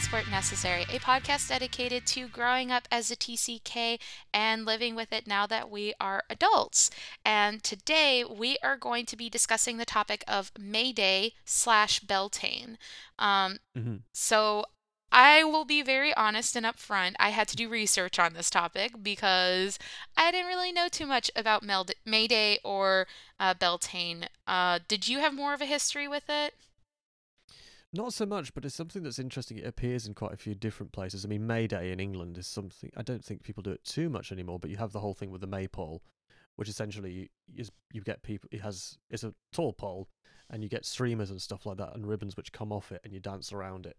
[0.00, 3.98] Passport Necessary, a podcast dedicated to growing up as a TCK
[4.32, 6.90] and living with it now that we are adults.
[7.22, 12.78] And today we are going to be discussing the topic of May Day slash Beltane.
[13.18, 14.64] Um, hmm so
[15.12, 17.12] I will be very honest and upfront.
[17.20, 19.78] I had to do research on this topic because
[20.16, 23.06] I didn't really know too much about Mel- May Day or
[23.38, 24.28] uh, Beltane.
[24.46, 26.54] Uh, did you have more of a history with it?
[27.92, 29.58] Not so much, but it's something that's interesting.
[29.58, 31.24] It appears in quite a few different places.
[31.24, 34.08] I mean, May Day in England is something I don't think people do it too
[34.08, 34.60] much anymore.
[34.60, 36.02] But you have the whole thing with the maypole,
[36.54, 38.48] which essentially is you get people.
[38.52, 40.08] It has it's a tall pole,
[40.48, 43.12] and you get streamers and stuff like that, and ribbons which come off it, and
[43.12, 43.96] you dance around it.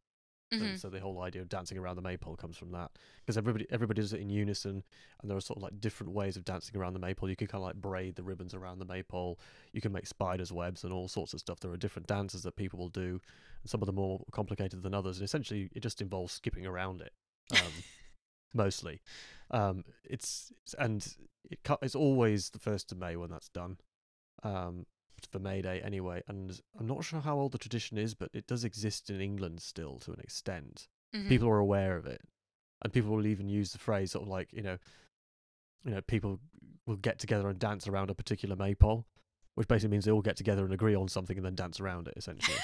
[0.51, 3.37] Hmm And so the whole idea of dancing around the maypole comes from that, because
[3.37, 4.83] everybody everybody does it in unison,
[5.21, 7.29] and there are sort of like different ways of dancing around the maypole.
[7.29, 9.39] You can kind of like braid the ribbons around the maypole.
[9.73, 11.59] You can make spiders' webs and all sorts of stuff.
[11.59, 13.21] There are different dances that people will do,
[13.61, 15.17] and some of them more complicated than others.
[15.17, 17.13] And essentially, it just involves skipping around it,
[17.53, 17.71] um,
[18.53, 19.01] mostly.
[19.51, 21.15] Um, it's it's- and
[21.49, 23.77] it it's always the first of May when that's done.
[24.43, 24.85] Um,
[25.31, 28.47] for May Day anyway, and I'm not sure how old the tradition is, but it
[28.47, 30.87] does exist in England still to an extent.
[31.13, 32.21] Hmm people are aware of it
[32.81, 34.77] and people will even use the phrase sort of like you know
[35.83, 36.39] you know people
[36.85, 39.05] will get together and dance around a particular maypole
[39.55, 42.07] which basically means they all get together and agree on something and then dance around
[42.07, 42.57] it essentially.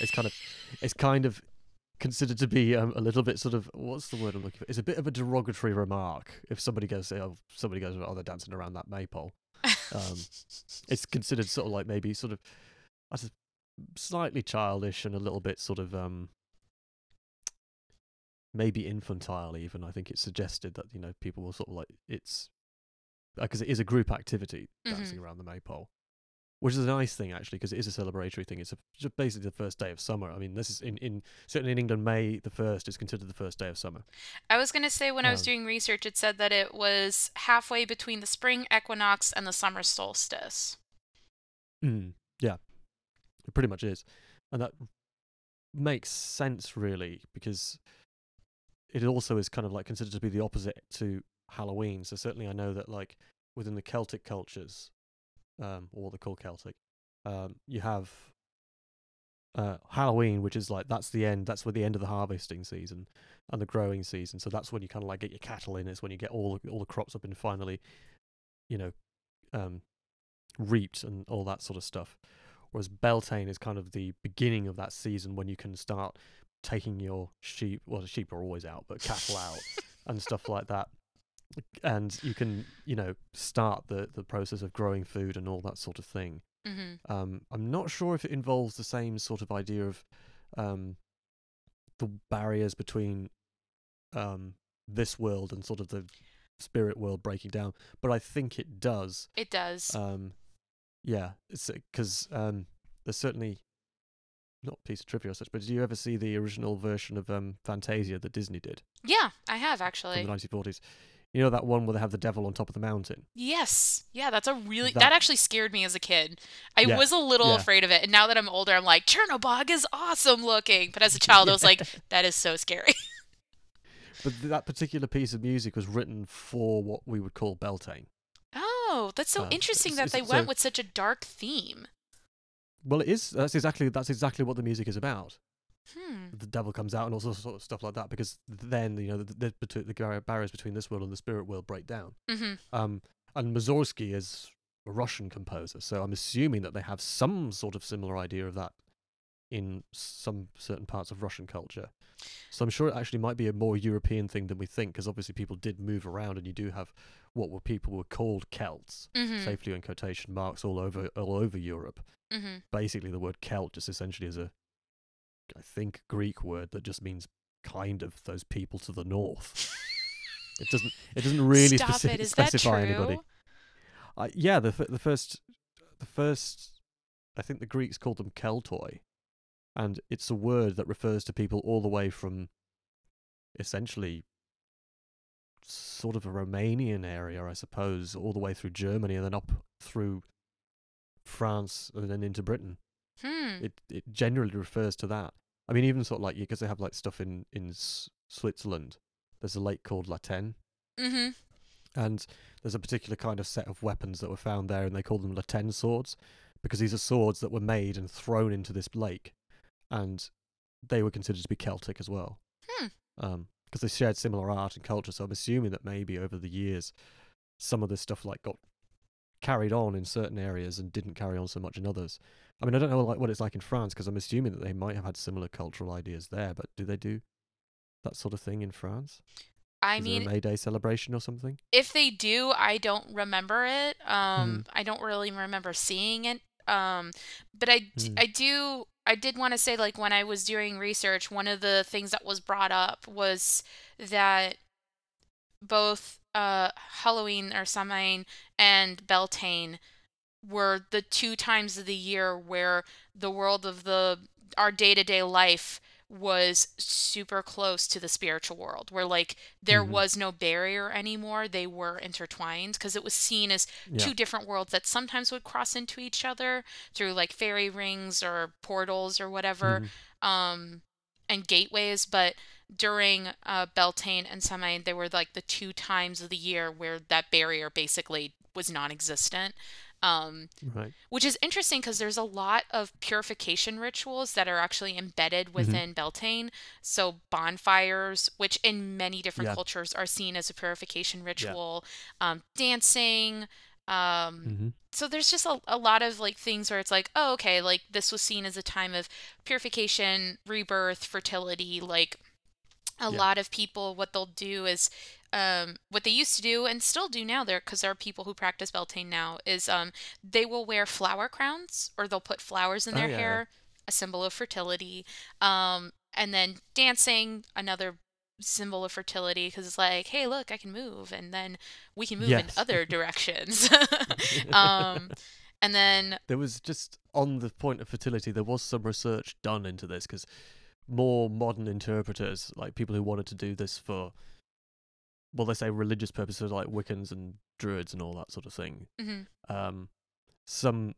[0.00, 0.34] It's kind of
[0.82, 1.40] it's kind of
[1.98, 4.66] considered to be um, a little bit sort of what's the word i'm looking for?
[4.68, 8.22] It's a bit of a derogatory remark if somebody goes oh somebody goes oh they're
[8.22, 9.32] dancing around that maypole
[9.92, 10.18] um,
[10.88, 12.40] it's considered sort of like maybe sort of
[13.10, 13.16] I
[13.96, 16.30] slightly childish and a little bit sort of um
[18.54, 21.88] maybe infantile even i think it's suggested that you know people will sort of like
[22.08, 22.48] it's
[23.36, 25.90] because it is a group activity dancing around the maypole
[26.60, 28.60] which is a nice thing actually because it is a celebratory thing.
[28.60, 30.30] It's a, just basically the first day of summer.
[30.30, 33.34] I mean this is in, in certainly in england may the first is considered the
[33.34, 34.04] first day of summer.
[34.48, 36.74] I was going to say when I was Um, doing research, it said that it
[36.74, 40.76] was halfway between the spring equinox and the summer solstice.
[41.84, 42.56] Mm, yeah,
[43.46, 44.04] it pretty much is,
[44.50, 44.72] and that
[45.74, 47.78] makes sense really because
[48.94, 52.02] it also is kind of like considered to be the opposite to Halloween.
[52.02, 53.18] So certainly, I know that like
[53.54, 54.90] within the Celtic cultures,
[55.60, 56.74] um, or what they call Celtic,
[57.24, 58.10] um, you have
[59.56, 61.46] uh, Halloween, which is like that's the end.
[61.46, 63.08] That's where the end of the harvesting season
[63.50, 64.38] and the growing season.
[64.38, 65.88] So that's when you kind of like get your cattle in.
[65.88, 67.80] It's when you get all the, all the crops up and finally,
[68.68, 68.92] you know,
[69.52, 69.80] um,
[70.58, 72.16] reaped and all that sort of stuff.
[72.70, 76.18] Whereas Beltane is kind of the beginning of that season when you can start
[76.62, 77.80] taking your sheep.
[77.86, 79.58] Well, the sheep are always out, but cattle out
[80.06, 80.88] and stuff like that.
[81.82, 85.78] And you can, you know, start the the process of growing food and all that
[85.78, 86.42] sort of thing.
[86.66, 90.04] hmm Um, I'm not sure if it involves the same sort of idea of
[90.56, 90.96] um,
[91.98, 93.30] the barriers between
[94.12, 94.54] um,
[94.88, 96.04] this world and sort of the
[96.58, 99.28] spirit world breaking down, but I think it does.
[99.36, 99.94] It does.
[99.94, 100.32] Um,
[101.04, 102.66] yeah, because um,
[103.04, 103.58] there's certainly
[104.62, 107.16] not a piece of trivia or such, but did you ever see the original version
[107.16, 110.24] of um, Fantasia that Disney did yeah, I have from actually.
[110.24, 110.80] the 1940s?
[111.32, 113.26] You know that one where they have the devil on top of the mountain?
[113.34, 114.04] Yes.
[114.12, 116.40] Yeah, that's a really that, That- actually scared me as a kid.
[116.76, 117.56] I Yeah, was a little yeah.
[117.56, 120.90] afraid of it, and now that I'm older, I'm like, Chernobog is awesome looking.
[120.92, 122.94] But as a child, I was like, that is so scary.
[124.24, 128.06] But that particular piece of music was written for what we would call Beltane.
[128.54, 131.86] Oh, that's so Um, interesting it's- that they went so- with such a dark theme.
[132.82, 133.30] Well, it is.
[133.30, 135.38] That's exactly that's exactly what the music is about.
[135.94, 136.36] Hmm.
[136.36, 138.08] The devil comes out and all sorts of stuff like that.
[138.08, 141.66] Because then you know the the, the, barriers between this world and the spirit world
[141.66, 142.14] break down.
[142.30, 142.54] Mm-hmm.
[142.72, 143.02] Um,
[143.34, 144.50] and Mussorgsky is
[144.86, 148.54] a Russian composer, so I'm assuming that they have some sort of similar idea of
[148.54, 148.72] that
[149.50, 151.90] in some certain parts of Russian culture.
[152.50, 155.06] So I'm sure it actually might be a more European thing than we think, because
[155.06, 156.92] obviously people did move around, and you do have
[157.34, 159.44] what were people were called Celts, Mm-hmm.
[159.44, 162.00] safely in quotation marks all over all over Europe.
[162.32, 162.56] Mm-hmm.
[162.72, 164.50] Basically, the word Celt just essentially is a,
[165.56, 167.28] I think, Greek word that just means
[167.62, 169.72] kind of those people to the north.
[170.60, 170.92] it doesn't.
[171.14, 172.20] It doesn't really speci- it.
[172.20, 173.18] Is that specify anybody.
[174.16, 175.40] Uh, yeah, the f- the first,
[175.98, 176.80] the first,
[177.36, 179.00] I think the Greeks called them Keltoi,
[179.74, 182.48] and it's a word that refers to people all the way from,
[183.60, 184.24] essentially,
[185.62, 189.52] sort of a Romanian area, I suppose, all the way through Germany and then up
[189.80, 190.22] through
[191.24, 192.78] France and then into Britain.
[193.22, 193.64] Hmm.
[193.64, 195.32] It it generally refers to that.
[195.68, 198.98] I mean, even sort of like because they have like stuff in in S- Switzerland.
[199.40, 200.54] There's a lake called La Tène,
[200.98, 201.28] Mm-hmm.
[201.94, 202.26] and
[202.62, 205.18] there's a particular kind of set of weapons that were found there, and they call
[205.18, 206.16] them La Tène swords
[206.62, 209.34] because these are swords that were made and thrown into this lake,
[209.90, 210.30] and
[210.86, 212.38] they were considered to be Celtic as well.
[212.68, 212.86] Hmm.
[213.18, 215.12] Um, because they shared similar art and culture.
[215.12, 216.92] So I'm assuming that maybe over the years,
[217.58, 218.56] some of this stuff like got
[219.42, 222.18] carried on in certain areas and didn't carry on so much in others.
[222.60, 224.62] I mean, I don't know like what it's like in France because I'm assuming that
[224.62, 226.54] they might have had similar cultural ideas there.
[226.54, 227.20] But do they do
[228.04, 229.20] that sort of thing in France?
[229.82, 231.58] I Is mean, May Day celebration or something?
[231.72, 233.96] if they do, I don't remember it.
[234.08, 234.66] Um, Mm.
[234.72, 236.40] I don't really remember seeing it.
[236.68, 237.12] Um,
[237.56, 238.16] but I, Mm.
[238.16, 241.60] I do, I did want to say, like, when I was doing research, one of
[241.60, 243.62] the things that was brought up was
[243.98, 244.56] that
[245.62, 246.70] both uh,
[247.02, 248.26] Halloween or Samhain
[248.58, 249.78] and Beltane
[250.46, 252.84] were the two times of the year where
[253.14, 254.18] the world of the
[254.56, 259.88] our day-to-day life was super close to the spiritual world where like there Mhm.
[259.90, 263.98] was no barrier anymore they were intertwined because it was seen as Yeah.
[263.98, 268.54] two different worlds that sometimes would cross into each other through like fairy rings or
[268.62, 269.90] portals or whatever Mhm.
[270.22, 270.82] um
[271.28, 272.34] and gateways but
[272.74, 277.00] during uh Beltane and Samhain they were like the two times of the year where
[277.00, 279.54] that barrier basically was non-existent
[280.02, 280.94] um Right.
[281.08, 285.76] which is interesting because there's a lot of purification rituals that are actually embedded Mm-hmm.
[285.76, 286.50] within Beltane.
[286.82, 289.54] So bonfires, which in many different Yeah.
[289.54, 291.84] cultures are seen as a purification ritual,
[292.20, 293.46] um, dancing.
[293.86, 297.32] Um, hmm so there's just a, a lot of like things where it's like, oh,
[297.34, 299.08] okay, like this was seen as a time of
[299.44, 301.80] purification, rebirth, fertility.
[301.80, 302.16] Like
[302.98, 303.18] a Yeah.
[303.18, 304.90] lot of people, what they'll do is
[305.32, 308.24] um, what they used to do and still do now there because there are people
[308.24, 312.86] who practice Beltane now is um, they will wear flower crowns or they'll put flowers
[312.86, 313.40] in Oh, their yeah, yeah.
[313.40, 313.48] hair,
[313.86, 315.04] a symbol of fertility.
[315.40, 317.96] Um, and then dancing, another
[318.40, 321.58] symbol of fertility because it's like, hey, look, I can move, and then
[321.94, 323.68] we can move in other directions.
[324.52, 325.10] um,
[325.62, 329.64] and then There was just on the point of fertility, there was some research done
[329.66, 330.26] into this because
[330.88, 334.12] more modern interpreters, like people who wanted to do this for,
[335.34, 338.86] well, they say religious purposes, like Wiccans and Druids and all that sort of thing.
[339.00, 339.88] mhm, Um,
[340.44, 340.94] some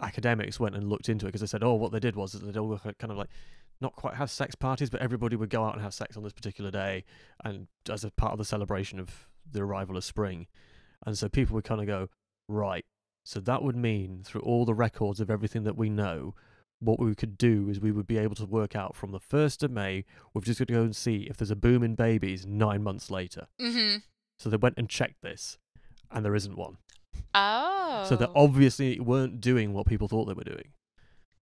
[0.00, 2.56] academics went and looked into it because they said, oh, what they did was they'd
[2.56, 3.30] all kind of like
[3.80, 6.32] not quite have sex parties, but everybody would go out and have sex on this
[6.32, 7.04] particular day,
[7.44, 10.46] and as a part of the celebration of the arrival of spring.
[11.06, 12.08] And so people would kind of go,
[12.48, 12.84] right.
[13.24, 16.34] So that would mean through all the records of everything that we know,
[16.80, 19.62] what we could do is we would be able to work out from the 1st
[19.62, 20.04] of May,
[20.34, 23.10] we've just got to go and see if there's a boom in babies nine months
[23.10, 23.46] later.
[23.60, 24.02] mhm.
[24.38, 25.58] So they went and checked this,
[26.10, 26.78] and there isn't one.
[27.34, 30.72] oh, So they obviously weren't doing what people thought they were doing.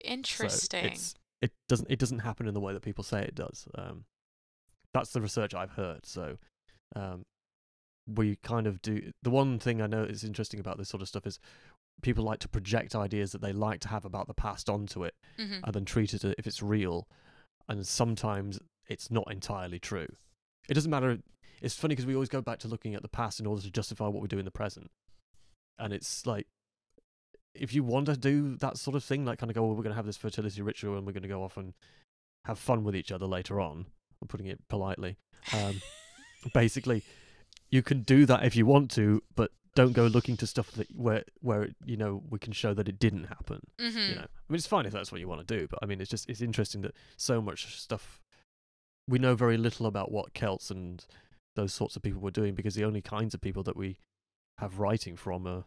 [0.04, 0.84] Interesting.
[0.86, 3.66] it's, it doesn't it doesn't happen in the way that people say it does.
[3.74, 4.04] Um,
[4.94, 6.06] that's the research I've heard.
[6.06, 6.38] So
[6.96, 7.24] um,
[8.06, 9.12] we kind of do.
[9.22, 11.38] The one thing I know is interesting about this sort of stuff is
[12.02, 15.14] people like to project ideas that they like to have about the past onto it,
[15.38, 15.60] Mhm.
[15.64, 17.08] and then treat it as if it's real.
[17.68, 20.06] And sometimes it's not entirely true.
[20.68, 21.18] It doesn't matter.
[21.60, 23.70] It's funny because we always go back to looking at the past in order to
[23.70, 24.90] justify what we do in the present.
[25.78, 26.46] And it's like,
[27.54, 29.82] if you want to do that sort of thing, like kind of go, well, we're
[29.82, 31.74] going to have this fertility ritual and we're going to go off and
[32.44, 33.86] have fun with each other later on,
[34.22, 35.16] I'm putting it politely.
[35.52, 35.80] Um,
[36.54, 37.02] basically,
[37.70, 40.88] you can do that if you want to, but don't go looking to stuff that
[40.96, 44.08] where where you know we can show that it didn't happen Mhm.
[44.08, 45.86] you know i mean it's fine if that's what you want to do but i
[45.86, 48.20] mean it's just it's interesting that so much stuff
[49.06, 51.06] we know very little about what celts and
[51.56, 53.98] those sorts of people were doing because the only kinds of people that we
[54.58, 55.64] have writing from are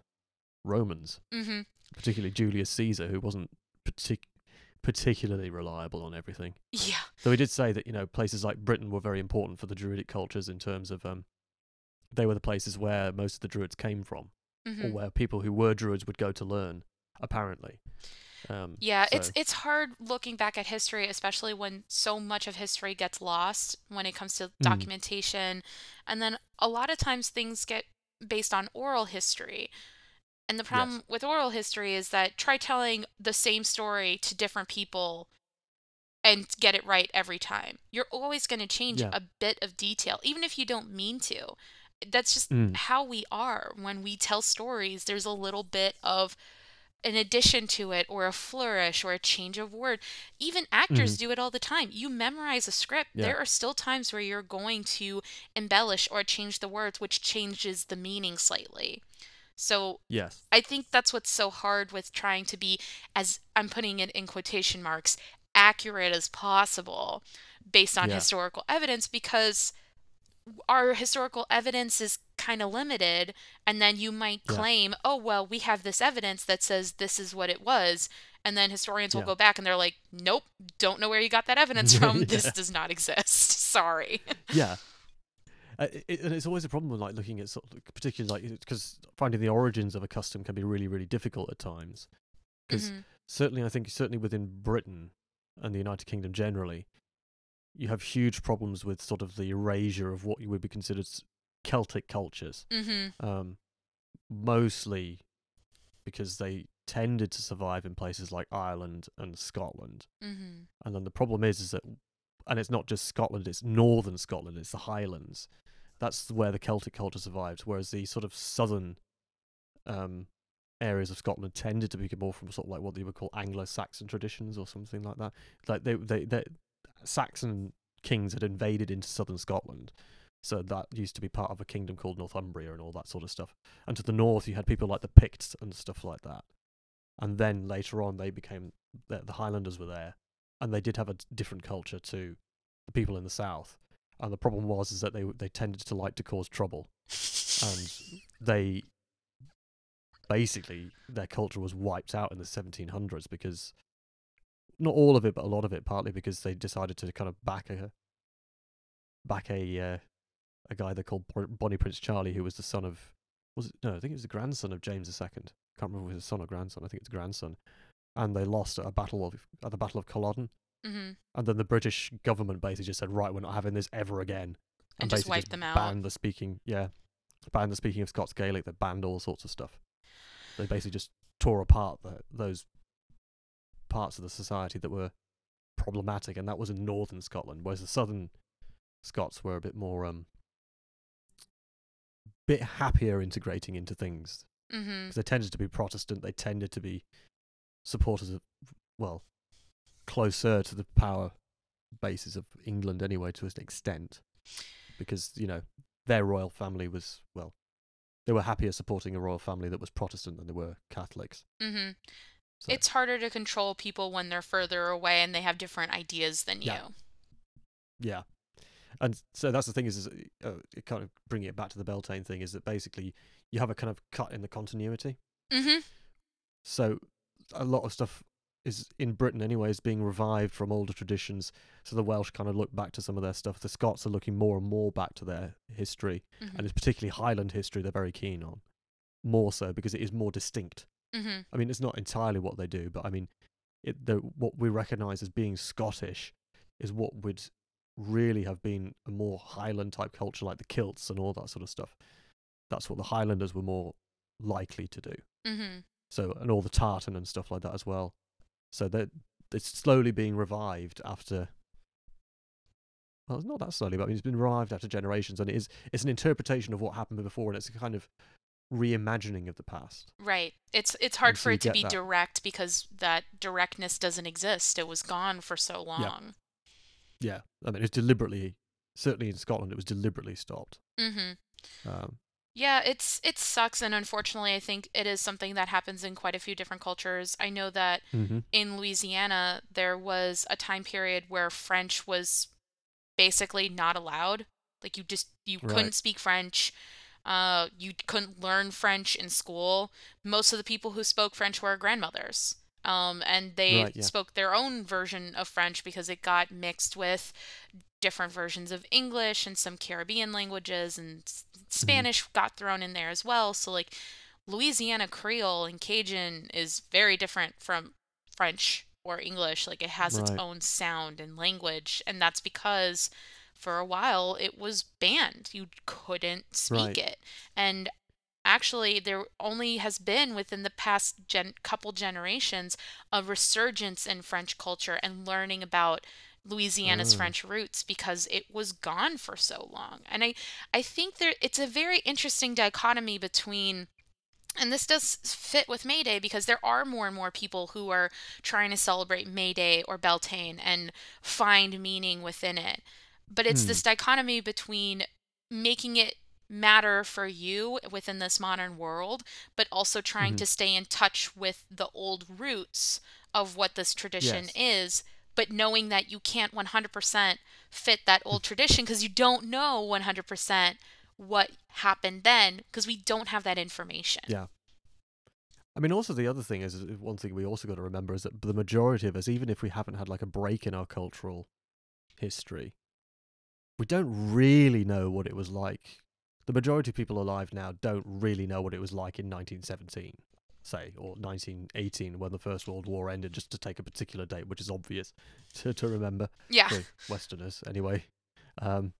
[0.65, 1.65] romans Mhm.
[1.93, 3.49] particularly julius caesar who wasn't
[3.85, 4.27] partic-
[4.81, 6.99] particularly reliable on everything Yeah.
[7.23, 9.75] though he did say that you know places like britain were very important for the
[9.75, 11.25] druidic cultures in terms of um
[12.11, 14.31] they were the places where most of the druids came from
[14.65, 14.91] or Mhm.
[14.93, 16.83] where people who were druids would go to learn
[17.19, 17.79] apparently
[18.49, 22.55] um Yeah, it's so- it's hard looking back at history, especially when so much of
[22.55, 24.53] history gets lost when it comes to Mm.
[24.61, 25.63] documentation.
[26.07, 27.85] And then a lot of times things get
[28.25, 29.69] based on oral history.
[30.49, 34.69] And the problem with oral history is that try telling the same story to different
[34.69, 35.27] people
[36.23, 37.77] and get it right every time.
[37.91, 39.09] You're always going to change Yeah.
[39.13, 41.55] a bit of detail, even if you don't mean to.
[42.09, 42.75] That's just Mm.
[42.75, 43.73] how we are.
[43.75, 46.35] When we tell stories, there's a little bit of
[47.03, 49.99] an addition to it or a flourish or a change of word.
[50.39, 51.19] Even actors Mhm.
[51.19, 51.89] do it all the time.
[51.91, 53.09] You memorize a script.
[53.15, 53.25] Yeah.
[53.25, 55.23] There are still times where you're going to
[55.55, 59.01] embellish or change the words, which changes the meaning slightly.
[59.55, 62.79] So yes I think that's what's so hard with trying to be,
[63.15, 65.17] as I'm putting it in quotation marks,
[65.55, 67.23] accurate as possible
[67.69, 68.15] based on Yeah.
[68.15, 69.73] historical evidence because
[70.67, 73.33] our historical evidence is kind of limited.
[73.67, 74.55] And then you might Yeah.
[74.55, 78.09] claim, oh, well, we have this evidence that says this is what it was.
[78.43, 79.27] And then historians will Yeah.
[79.27, 80.43] go back and they're like, nope,
[80.79, 82.19] don't know where you got that evidence from.
[82.19, 82.25] Yeah.
[82.25, 83.27] This does not exist.
[83.71, 84.21] Sorry.
[84.51, 84.77] yeah.
[85.79, 88.59] Uh, it, and it's always a problem with like looking at sort of, particularly like
[88.59, 92.07] because finding the origins of a custom can be really really difficult at times.
[92.67, 93.03] Because Mhm.
[93.25, 95.11] certainly, I think certainly within Britain
[95.61, 96.85] and the United Kingdom generally,
[97.75, 101.07] you have huge problems with sort of the erasure of what you would be considered
[101.63, 102.65] Celtic cultures.
[102.69, 103.13] Mhm.
[103.19, 103.57] Um,
[104.29, 105.19] mostly
[106.03, 110.07] because they tended to survive in places like Ireland and Scotland.
[110.21, 110.67] Mhm.
[110.83, 111.83] And then the problem is, is that,
[112.47, 115.47] and it's not just Scotland; it's northern Scotland, it's the Highlands.
[115.99, 117.61] That's where the Celtic culture survived.
[117.61, 118.97] Whereas the sort of southern
[119.85, 120.27] um,
[120.81, 123.29] areas of Scotland tended to be more from sort of like what they would call
[123.33, 125.33] Anglo-Saxon traditions or something like that.
[125.67, 126.43] Like they, they, they
[127.07, 129.91] Saxon kings had invaded into southern Scotland.
[130.43, 133.23] So that used to be part of a kingdom called Northumbria and all that sort
[133.23, 133.53] of stuff.
[133.87, 136.43] And to the north, you had people like the Picts and stuff like that.
[137.19, 138.73] And then later on, they became
[139.07, 140.15] the, the Highlanders were there,
[140.59, 142.35] and they did have a different culture to
[142.87, 143.77] the people in the south.
[144.19, 147.91] And the problem was is that they they tended to like to cause trouble, and
[148.39, 148.83] they
[150.29, 153.73] basically their culture was wiped out in the 1700s because
[154.81, 157.27] not all of it, but a lot of it, partly because they decided to kind
[157.27, 157.91] of back a
[159.25, 159.97] back a uh,
[160.69, 163.11] a guy they called Bonnie Prince Charlie, who was the son of
[163.55, 165.27] was it no, I think it was the grandson of James II.
[165.79, 166.83] Can't remember if it was son or grandson.
[166.83, 167.57] I think it's grandson.
[168.15, 170.49] And they lost at a battle of at the Battle of Culloden.
[170.85, 171.15] Mhm.
[171.35, 174.57] And then the British government basically just said, right, we're not having this ever again.
[174.99, 175.75] And just basically wiped them out.
[175.75, 176.87] Banned the speaking, yeah,
[177.51, 178.65] banned the speaking of Scots Gaelic.
[178.65, 179.79] They banned all sorts of stuff.
[180.57, 181.09] They basically just
[181.39, 182.65] tore apart the, those
[183.91, 185.11] parts of the society that were
[185.77, 188.29] problematic, and that was in northern Scotland, whereas the southern
[189.03, 190.25] Scots were a bit more, um,
[192.47, 194.45] bit happier integrating into things
[195.03, 196.21] because they tended to be Protestant.
[196.21, 197.03] They tended to be
[197.83, 198.41] supporters of,
[198.97, 199.23] well,
[200.07, 201.31] closer to the power
[202.01, 204.21] bases of England anyway, to an extent,
[204.97, 205.61] because you know
[206.05, 207.53] their royal family was well,
[208.25, 211.43] they were happier supporting a royal family that was Protestant than they were Catholics.
[211.61, 211.95] Mhm.
[212.61, 216.43] So, It's harder to control people when they're further away and they have different ideas
[216.43, 216.87] than Yeah.
[216.87, 216.93] you.
[217.99, 218.23] yeah,
[218.99, 220.07] and so that's the thing is, is
[220.43, 223.13] uh, it kind of bringing it back to the Beltane thing is that basically
[223.51, 225.17] you have a kind of cut in the continuity.
[225.51, 225.83] Mhm.
[226.63, 226.99] So
[227.53, 228.23] a lot of stuff
[228.63, 231.51] is in Britain anyway is being revived from older traditions.
[231.83, 233.59] So the Welsh kind of look back to some of their stuff.
[233.59, 236.57] The Scots are looking more and more back to their history, Mhm.
[236.57, 238.61] and it's particularly Highland history they're very keen on.
[239.23, 240.85] More so because it is more distinct.
[241.13, 241.45] Mhm.
[241.51, 243.27] I mean, it's not entirely what they do, but I mean,
[243.83, 246.33] it, the, what we recognise as being Scottish
[246.79, 247.41] is what would
[247.97, 251.63] really have been a more Highland type culture, like the kilts and all that sort
[251.63, 251.97] of stuff.
[252.69, 253.93] That's what the Highlanders were more
[254.39, 255.15] likely to do.
[255.45, 255.83] Mhm.
[256.09, 258.13] So and all the tartan and stuff like that as well.
[258.71, 259.09] So that
[259.53, 261.49] it's slowly being revived after.
[263.27, 265.55] Well, it's not that slowly, but I mean it's been revived after generations, and it
[265.55, 268.09] is it's an interpretation of what happened before, and it's a kind of
[268.71, 270.11] reimagining of the past.
[270.19, 270.53] Right.
[270.73, 271.91] It's it's hard And for you it to be that.
[271.91, 274.79] direct because that directness doesn't exist.
[274.79, 276.35] It was gone for so long.
[277.19, 278.55] Yeah, I mean it's deliberately,
[278.95, 280.79] certainly in Scotland, it was deliberately stopped.
[280.99, 281.37] Mhm.
[281.85, 282.17] Um,
[282.55, 286.35] Yeah, it's it sucks and unfortunately I think it is something that happens in quite
[286.35, 287.35] a few different cultures.
[287.39, 288.43] I know that mhm.
[288.51, 292.47] in Louisiana there was a time period where French was
[293.17, 294.45] basically not allowed.
[294.81, 295.75] Like you just you Right.
[295.75, 296.73] couldn't speak French.
[297.25, 299.91] Uh, you couldn't learn French in school.
[300.23, 302.55] Most of the people who spoke French were grandmothers.
[302.83, 304.01] Um, and they Right, yeah.
[304.03, 307.31] spoke their own version of French because it got mixed with
[308.01, 313.09] different versions of English and some Caribbean languages and s- Spanish got thrown in there
[313.09, 313.53] as well.
[313.53, 313.93] So like
[314.47, 317.93] Louisiana Creole and Cajun is very different from
[318.35, 319.67] French or English.
[319.67, 323.09] Like it has its own sound and language, and that's because
[323.61, 325.49] for a while it was banned.
[325.53, 326.97] You couldn't speak Right.
[326.97, 327.19] it.
[327.55, 327.89] And
[328.43, 332.75] actually there only has been within the past gen- couple generations
[333.13, 336.05] a resurgence in French culture and learning about
[336.43, 337.17] Louisiana's Oh.
[337.17, 340.01] French roots because it was gone for so long.
[340.09, 340.33] And I
[340.73, 343.87] I think there it's a very interesting dichotomy between
[344.57, 347.89] and this does fit with May Day because there are more and more people who
[347.89, 350.91] are trying to celebrate May Day or Beltane and
[351.21, 352.81] find meaning within it.
[353.33, 353.67] But it's Hmm.
[353.67, 355.05] this dichotomy between
[355.49, 356.15] making it
[356.49, 359.23] matter for you within this modern world,
[359.55, 360.37] but also trying Mhm.
[360.37, 362.99] to stay in touch with the old roots
[363.33, 364.53] of what this tradition Yes.
[364.55, 365.03] is,
[365.35, 370.77] but knowing that you can't 100% fit that old tradition because you don't know 100%
[371.15, 374.23] what happened then because we don't have that information.
[374.27, 374.47] Yeah.
[375.73, 378.13] I mean, also the other thing is is one thing we also got to remember
[378.13, 380.73] is that the majority of us, even if we haven't had like a break in
[380.73, 381.47] our cultural
[382.19, 382.73] history,
[383.77, 385.97] we don't really know what it was like.
[386.45, 390.13] The majority of people alive now don't really know what it was like in 1917,
[390.63, 394.47] say, or 1918 when the First World War ended, just to take a particular date,
[394.47, 395.13] which is obvious
[395.55, 396.69] to, to remember Yeah.
[397.09, 398.05] Westerners anyway.
[398.61, 398.93] Um,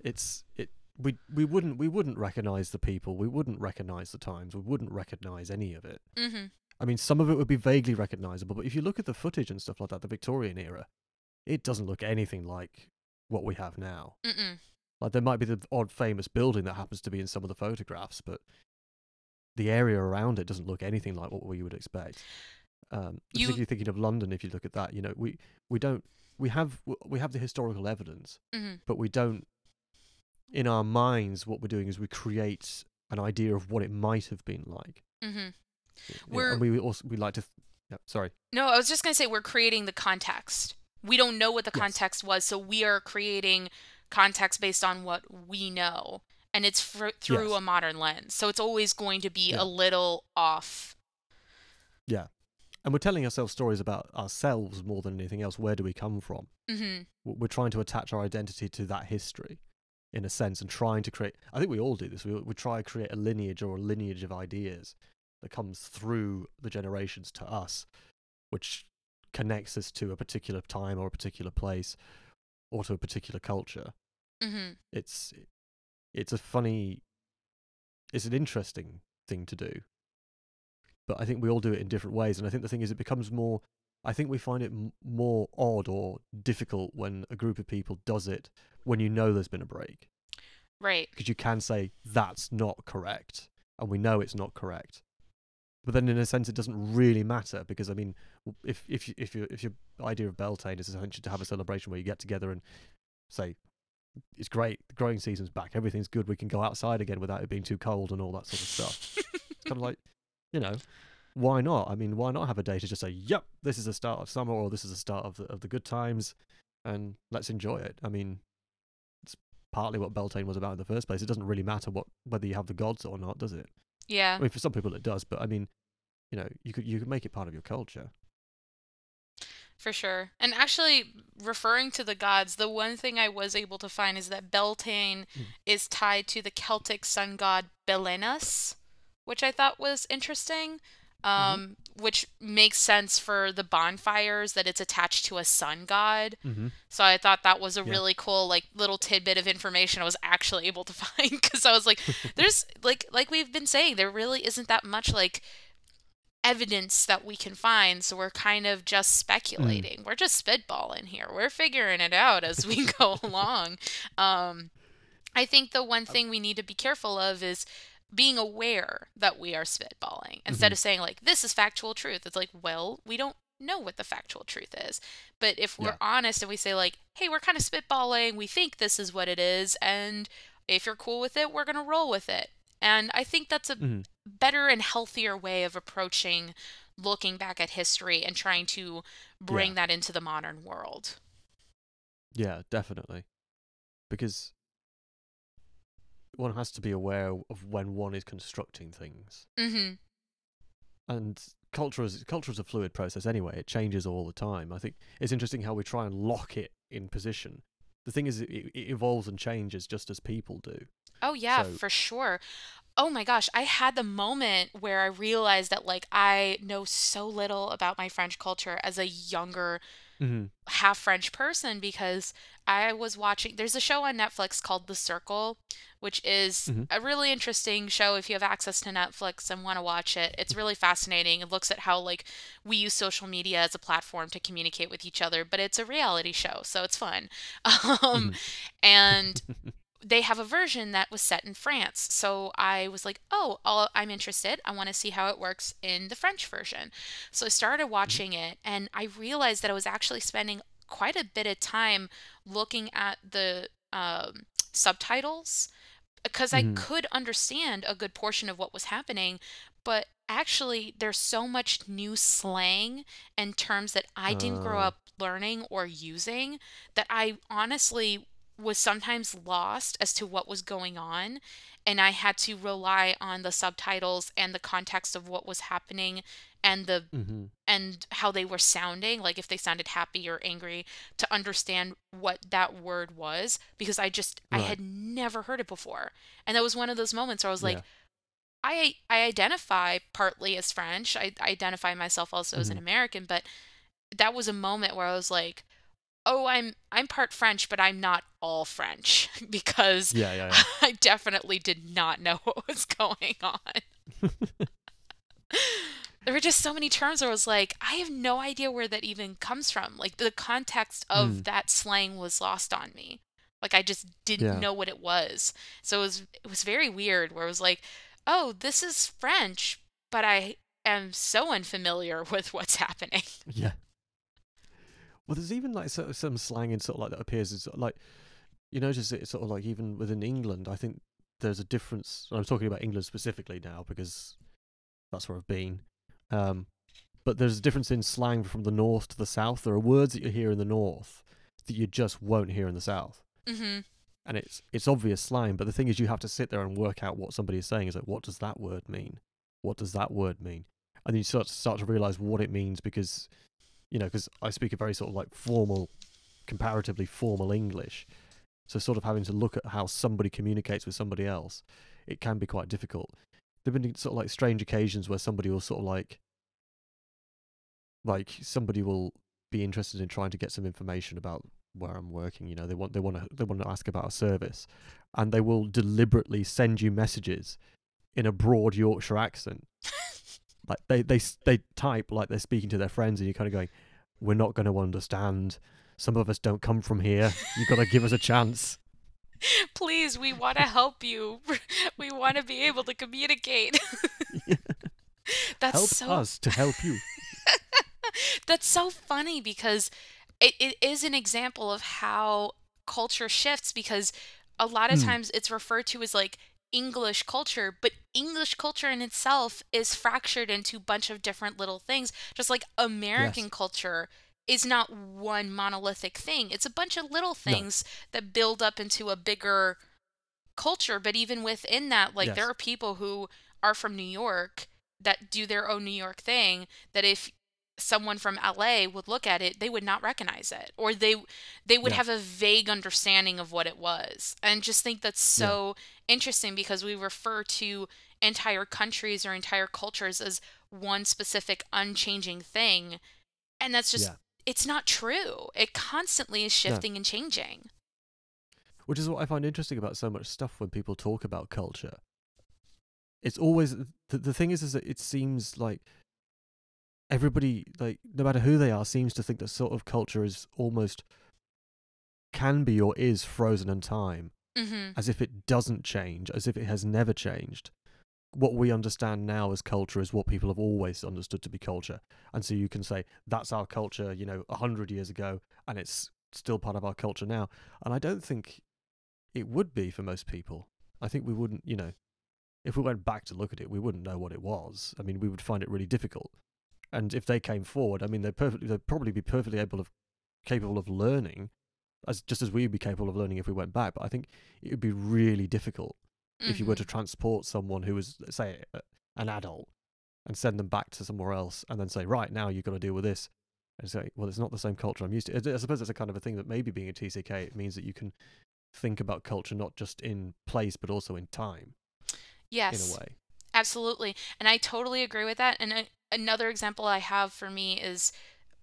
[0.00, 4.54] it's it we we wouldn't we wouldn't recognize the people, we wouldn't recognize the times,
[4.54, 6.00] we wouldn't recognize any of it.
[6.16, 6.46] Mm-hmm.
[6.80, 9.14] I mean, some of it would be vaguely recognizable, but if you look at the
[9.14, 10.86] footage and stuff like that, the Victorian era,
[11.44, 12.88] it doesn't look anything like
[13.28, 14.14] what we have now.
[14.24, 14.58] Mm-mm.
[15.00, 17.48] Like there might be the odd famous building that happens to be in some of
[17.48, 18.40] the photographs, but
[19.56, 22.22] the area around it doesn't look anything like what we would expect.
[22.90, 25.78] Um, You- particularly thinking of London, if you look at that, you know, we we
[25.78, 26.04] don't
[26.38, 28.76] we have we have the historical evidence, Mm-hmm.
[28.86, 29.46] but we don't.
[30.50, 34.26] In our minds, what we're doing is we create an idea of what it might
[34.28, 35.04] have been like.
[35.22, 35.38] Mm-hmm.
[36.08, 37.42] You know, We're- and we also we like to.
[37.42, 37.50] Th-
[37.90, 38.30] yeah, sorry.
[38.52, 40.74] No, I was just going to say we're creating the context.
[41.02, 41.80] We don't know what the Yes.
[41.80, 43.70] context was, so we are creating
[44.10, 46.22] context based on what we know.
[46.54, 47.58] And it's fr- through Yes.
[47.58, 48.34] a modern lens.
[48.34, 49.62] So it's always going to be Yeah.
[49.62, 50.96] a little off.
[52.06, 52.28] Yeah,
[52.84, 55.58] and we're telling ourselves stories about ourselves more than anything else.
[55.58, 56.48] Where do we come from?
[56.70, 57.02] Mm-hmm.
[57.24, 59.58] We're trying to attach our identity to that history,
[60.12, 61.36] in a sense, and trying to create.
[61.52, 62.24] I think we all do this.
[62.24, 64.94] We we try to create a lineage or a lineage of ideas
[65.42, 67.84] that comes through the generations to us,
[68.48, 68.86] which
[69.32, 71.96] connects us to a particular time or a particular place,
[72.70, 73.92] or to a particular culture.
[74.42, 74.72] Mm-hmm.
[74.92, 75.32] It's
[76.14, 77.02] it's a funny,
[78.12, 79.80] it's an interesting thing to do,
[81.06, 82.38] but I think we all do it in different ways.
[82.38, 83.60] And I think the thing is, it becomes more.
[84.04, 87.98] I think we find it m- more odd or difficult when a group of people
[88.06, 88.48] does it
[88.84, 90.08] when you know there's been a break,
[90.80, 91.08] Right.
[91.10, 95.02] because you can say that's not correct, and we know it's not correct.
[95.88, 98.14] But then, in a sense, it doesn't really matter because I mean,
[98.62, 99.72] if if you, if you, if your
[100.02, 102.60] idea of Beltane is essentially to have a celebration where you get together and
[103.30, 103.56] say
[104.36, 107.48] it's great, the growing season's back, everything's good, we can go outside again without it
[107.48, 109.16] being too cold and all that sort of stuff.
[109.16, 109.98] it's kind of like,
[110.52, 110.74] you know,
[111.32, 111.88] why not?
[111.90, 114.20] I mean, why not have a day to just say, "Yep, this is the start
[114.20, 116.34] of summer," or "This is the start of the of the good times,"
[116.84, 117.98] and let's enjoy it.
[118.04, 118.40] I mean,
[119.22, 119.36] it's
[119.72, 121.22] partly what Beltane was about in the first place.
[121.22, 123.70] It doesn't really matter what whether you have the gods or not, does it?
[124.08, 124.36] Yeah.
[124.36, 125.68] I mean, for some people it does, but I mean,
[126.32, 128.10] you know, you could you could make it part of your culture.
[129.76, 130.32] For sure.
[130.40, 134.28] And actually, referring to the gods, the one thing I was able to find is
[134.28, 135.46] that Beltane Mm.
[135.66, 138.74] is tied to the Celtic sun god Belenus,
[139.24, 140.80] which I thought was interesting.
[141.24, 146.36] Um, which makes sense for the bonfires that it's attached to a sun god.
[146.46, 146.68] Mm-hmm.
[146.88, 147.90] So I thought that was a Yeah.
[147.90, 151.72] really cool like little tidbit of information I was actually able to find because I
[151.72, 152.00] was like
[152.36, 155.42] there's like like we've been saying there really isn't that much like
[156.44, 160.04] evidence that we can find so we're kind of just speculating.
[160.06, 161.26] We're just spitballing here.
[161.34, 163.78] We're figuring it out as we go along.
[164.16, 164.70] Um
[165.34, 167.66] I think the one thing we need to be careful of is
[168.14, 170.72] being aware that we are spitballing instead Mhm.
[170.72, 172.26] of saying like this is factual truth.
[172.26, 175.00] It's like, well, we don't know what the factual truth is.
[175.40, 175.96] But if we're Yeah.
[176.00, 179.28] honest and we say like, hey, we're kind of spitballing, we think this is what
[179.28, 180.28] it is, and
[180.68, 182.50] if you're cool with it, we're gonna roll with it.
[182.80, 186.54] And I think that's a hmm better and healthier way of approaching
[186.96, 189.02] looking back at history and trying to
[189.40, 189.74] bring Yeah.
[189.74, 191.18] that into the modern world.
[192.34, 193.24] Yeah, definitely,
[194.10, 194.52] because
[196.38, 199.94] one has to be aware of when one is constructing things, Mm-hmm.
[201.08, 203.58] and culture is culture is a fluid process anyway.
[203.58, 204.72] It changes all the time.
[204.72, 207.62] I think it's interesting how we try and lock it in position.
[208.06, 210.86] The thing is, it, it evolves and changes just as people do.
[211.20, 212.40] Oh yeah, So- for sure.
[213.00, 217.28] Oh my gosh, I had the moment where I realized that like I know so
[217.28, 219.80] little about my French culture as a younger
[220.20, 220.46] Mm-hmm.
[220.66, 222.34] half French person because
[222.66, 225.58] I was watching there's a show on Netflix called The Circle,
[226.00, 226.86] which is Mhm.
[226.90, 230.34] a really interesting show if you have access to Netflix and want to watch it.
[230.38, 231.40] It's really fascinating.
[231.40, 232.24] It looks at how like
[232.64, 235.84] we use social media as a platform to communicate with each other, but it's a
[235.84, 237.28] reality show, so it's fun.
[238.02, 238.34] Um
[238.82, 239.42] and
[240.00, 242.06] they have a version that was set in France.
[242.12, 244.60] So I was like, oh, I'll, I'm interested.
[244.64, 246.92] I want to see how it works in the French version.
[247.32, 251.24] So I started watching it and I realized that I was actually spending quite a
[251.24, 252.08] bit of time
[252.46, 255.68] looking at the um, subtitles
[256.22, 256.74] because I Mhm.
[256.74, 259.40] could understand a good portion of what was happening.
[259.84, 263.04] But actually, there's so much new slang
[263.36, 264.80] and terms that I didn't grow Oh.
[264.80, 266.58] up learning or using
[266.94, 268.26] that I honestly
[268.58, 271.40] was sometimes lost as to what was going on
[271.86, 276.22] and I had to rely on the subtitles and the context of what was happening
[276.62, 280.86] and the hmm and how they were sounding like if they sounded happy or angry
[281.18, 286.12] to understand what that word was because I just I had never heard it before.
[286.46, 287.82] And that was one of those moments where I was like Yeah.
[288.64, 291.16] I I identify partly as French.
[291.16, 293.44] I, I identify myself also as an hmm American, but
[294.16, 295.64] that was a moment where I was like,
[296.26, 300.34] "Oh, I'm I'm part French, but I'm not all French because Yeah.
[300.34, 300.56] Yeah.
[300.82, 303.82] I definitely did not know what was going on."
[306.28, 308.86] There were just so many terms where I was like, I have no idea where
[308.86, 309.96] that even comes from.
[309.96, 311.44] Like the context of mm.
[311.44, 313.22] that slang was lost on me.
[313.62, 314.60] Like I just didn't Yeah.
[314.60, 315.54] know what it was.
[315.80, 317.80] So it was it was very weird where it was like,
[318.26, 319.80] "Oh, this is French,
[320.12, 323.72] but I am so unfamiliar with what's happening." Yeah.
[325.26, 327.62] Well, there's even like sort of some slang in sort of like that appears as
[327.62, 327.96] sort of like
[328.70, 330.68] you notice it sort of like even within England.
[330.68, 331.00] I think
[331.40, 332.28] there's a difference.
[332.30, 334.36] I'm talking about England specifically now because
[335.10, 335.80] that's where I've been.
[336.30, 336.66] Um,
[337.24, 339.62] but there's a difference in slang from the north to the south.
[339.62, 341.22] There are words that you hear in the north
[341.66, 343.84] that you just won't hear in the south, Mhm.
[344.24, 345.56] and it's it's obvious slang.
[345.56, 347.66] But the thing is, you have to sit there and work out what somebody is
[347.66, 347.88] saying.
[347.88, 349.20] Is like, what does that word mean?
[349.62, 350.64] What does that word mean?
[351.04, 353.28] And then you start to start to realize what it means because
[353.90, 355.88] you know, because I speak a very sort of like formal,
[356.46, 358.06] comparatively formal English.
[358.66, 361.62] So sort of having to look at how somebody communicates with somebody else,
[362.06, 363.10] it can be quite difficult.
[363.68, 366.20] There've been sort of like strange occasions where somebody will sort of like,
[368.04, 369.12] like somebody will
[369.50, 371.42] be interested in trying to get some information about
[371.76, 372.46] where I'm working.
[372.46, 374.66] You know, they want they want to they want to ask about a service,
[375.14, 377.58] and they will deliberately send you messages
[378.16, 379.66] in a broad Yorkshire accent
[380.68, 383.52] like they they they type like they're speaking to their friends, and you're kind of
[383.52, 383.68] going,
[384.20, 385.58] "We're not going to understand.
[385.96, 387.32] Some of us don't come from here.
[387.56, 388.78] You've got to give us a chance."
[389.74, 391.40] Please, we want to help you.
[391.98, 393.78] We want to be able to communicate.
[395.60, 397.02] That's help so us to help you.
[398.46, 399.90] That's so funny because
[400.40, 402.52] it, it is an example of how
[402.86, 404.12] culture shifts because
[404.58, 405.00] a lot of Mm.
[405.00, 406.38] times it's referred to as like
[406.72, 411.78] English culture, but English culture in itself is fractured into a bunch of different little
[411.78, 412.12] things.
[412.34, 413.50] Just like American Yes.
[413.50, 414.08] culture
[414.48, 417.52] is not one monolithic thing, it's a bunch of little No.
[417.52, 419.78] things that build up into a bigger
[420.56, 420.98] culture.
[420.98, 423.28] But even within that, like there are people who
[423.62, 424.66] are from New York
[425.00, 427.30] that do their own New York thing that if
[427.78, 431.14] someone from LA would look at it, they would not recognize it, or they
[431.64, 431.96] they would Yeah.
[431.98, 434.34] have a vague understanding of what it was.
[434.42, 435.46] And just think that's Yeah.
[435.46, 435.76] so
[436.08, 437.88] interesting because we refer to
[438.20, 442.98] entire countries or entire cultures as one specific unchanging thing,
[443.60, 444.16] and that's just Yeah.
[444.48, 445.48] It's not true.
[445.54, 447.68] It constantly is shifting and changing.
[448.86, 451.98] Which is what I find interesting about so much stuff when people talk about culture.
[453.22, 453.76] It's always
[454.08, 455.82] the, the thing is is that it seems like
[457.10, 460.46] everybody like no matter who they are seems to think that sort of culture is
[460.56, 461.04] almost
[462.32, 464.94] can be or is frozen in time Mhm.
[464.96, 467.70] as if it doesn't change, as if it has never changed.
[468.32, 472.00] What we understand now as culture is what people have always understood to be culture.
[472.32, 475.78] And so you can say, that's our culture, you know, a hundred years ago, and
[475.78, 477.48] it's still part of our culture now.
[477.84, 478.60] And I don't think
[479.34, 480.68] it would be for most people.
[481.00, 481.92] I think we wouldn't, you know,
[482.64, 484.94] if we went back to look at it, we wouldn't know what it was.
[484.98, 486.30] I mean, we would find it really difficult.
[486.92, 489.90] And if they came forward, I mean, they'd perfectly, they'd probably be perfectly able of,
[490.44, 491.50] capable of learning,
[492.06, 493.94] as just as we'd be capable of learning if we went back.
[493.94, 494.28] But I think
[494.62, 495.96] it would be really difficult
[496.40, 496.88] if you were to Mhm.
[496.88, 498.62] transport someone who was, say,
[499.16, 499.68] an adult
[500.26, 502.78] and send them back to somewhere else and then say, right, now you've got to
[502.78, 503.28] deal with this.
[503.80, 505.34] And say, well, it's not the same culture I'm used to.
[505.36, 507.54] I I suppose it's a kind of a thing that maybe being a TCK, it
[507.54, 508.12] means that you can
[508.74, 511.74] think about culture not just in place, but also in time,
[512.50, 512.74] Yes.
[512.74, 513.06] in a way.
[513.54, 514.16] Absolutely.
[514.40, 515.56] And I totally agree with that.
[515.60, 518.12] And a, another example I have for me is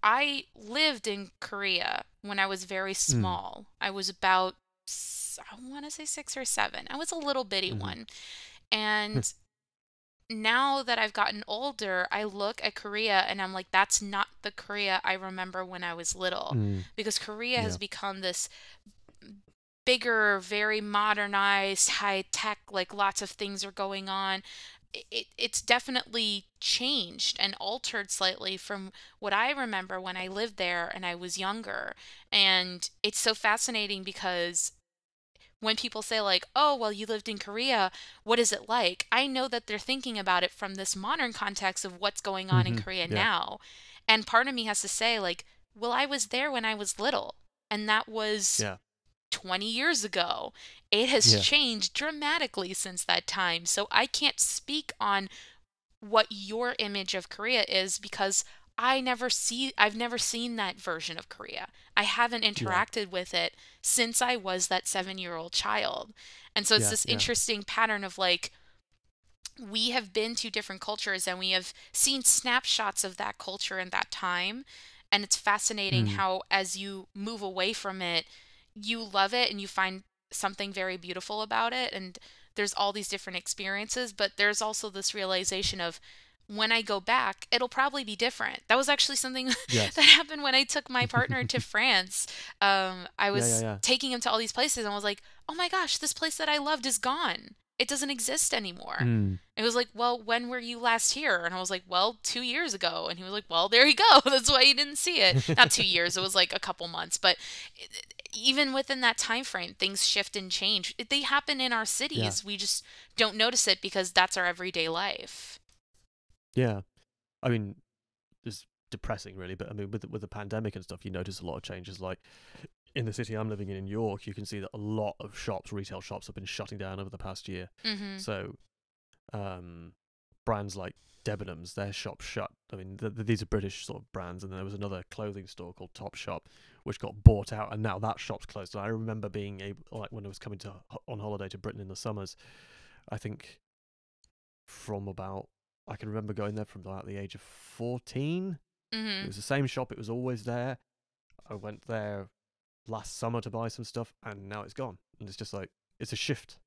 [0.02, 2.96] I lived in Korea when I was very Mm.
[3.10, 3.66] small.
[3.80, 4.56] I was about,
[5.38, 6.86] I want to say six or seven.
[6.90, 7.78] I was a little bitty Mhm.
[7.78, 8.06] one.
[8.72, 9.32] And
[10.28, 14.50] now that I've gotten older, I look at Korea and I'm like, that's not the
[14.50, 16.52] Korea I remember when I was little.
[16.54, 16.84] Mm.
[16.96, 18.48] Because Korea has become this
[19.84, 24.42] bigger, very modernized, high tech, like lots of things are going on.
[24.92, 30.90] It, it's definitely changed and altered slightly from what I remember when I lived there
[30.92, 31.94] and I was younger.
[32.32, 34.72] And it's so fascinating because
[35.60, 37.90] when people say, like, oh, well, you lived in Korea,
[38.24, 39.06] what is it like?
[39.10, 42.66] I know that they're thinking about it from this modern context of what's going on
[42.66, 42.84] in Mhm.
[42.84, 43.14] Korea Yeah.
[43.14, 43.58] now.
[44.06, 46.98] And part of me has to say, like, well, I was there when I was
[46.98, 47.34] little,
[47.70, 48.76] and that was Yeah.
[49.30, 50.52] 20 years ago.
[50.90, 51.40] It has Yeah.
[51.40, 53.66] changed dramatically since that time.
[53.66, 55.28] So I can't speak on
[56.00, 58.44] what your image of Korea is because
[58.78, 61.68] I never see I've never seen that version of Korea.
[61.96, 66.12] I haven't interacted with it since I was that 7-year-old child.
[66.54, 67.12] And so it's Yeah, this yeah.
[67.12, 68.52] interesting pattern of like
[69.60, 73.90] we have been to different cultures and we have seen snapshots of that culture in
[73.90, 74.64] that time.
[75.10, 76.08] And it's fascinating Mm.
[76.08, 78.26] how, as you move away from it,
[78.74, 81.92] you love it and you find something very beautiful about it.
[81.92, 82.18] And
[82.56, 86.00] there's all these different experiences, but there's also this realization of
[86.48, 88.60] when I go back, it'll probably be different.
[88.68, 89.94] That was actually something Yes.
[89.94, 92.26] that happened when I took my partner to France.
[92.60, 93.78] Um, I yeah, was yeah.
[93.82, 96.36] taking him to all these places and I was like, oh my gosh, this place
[96.36, 97.54] that I loved is gone.
[97.78, 98.96] It doesn't exist anymore.
[99.00, 99.38] Mm.
[99.54, 101.44] It was like, well, when were you last here?
[101.44, 103.08] And I was like, well, two years ago.
[103.10, 104.20] And he was like, well, there you go.
[104.24, 105.46] That's why you didn't see it.
[105.56, 106.16] Not two years.
[106.16, 107.18] It was like a couple months.
[107.18, 107.36] But
[107.76, 110.94] it- even within that time frame, things shift and change.
[111.08, 112.44] They happen in our cities.
[112.44, 112.84] We just
[113.16, 115.58] don't notice it because that's our everyday life.
[116.56, 116.80] Yeah,
[117.42, 117.76] I mean,
[118.44, 119.54] it's depressing, really.
[119.54, 121.62] But I mean, with the- with the pandemic and stuff, you notice a lot of
[121.62, 122.00] changes.
[122.00, 122.18] Like
[122.94, 125.36] in the city I'm living in, in York, you can see that a lot of
[125.38, 127.68] shops, retail shops, have been shutting down over the past year.
[127.84, 128.56] hmm So,
[129.32, 129.92] um,
[130.46, 132.52] brands like Debenhams, their shop shut.
[132.72, 135.02] I mean, th- th- these are British sort of brands, and then there was another
[135.10, 136.42] clothing store called Topshop,
[136.84, 138.74] which got bought out, and now that shop's closed.
[138.76, 140.72] And I remember being able, like, when I was coming to
[141.08, 142.36] on holiday to Britain in the summers,
[143.10, 143.60] I think
[144.66, 145.48] from about
[145.88, 148.58] I can remember going there from about the age of fourteen.
[148.92, 150.78] It hmm was the same shop; it was always there.
[151.48, 152.28] I went there
[152.88, 154.98] last summer to buy some stuff, and now it's gone.
[155.18, 155.70] And it's just like
[156.00, 156.58] it's a shift,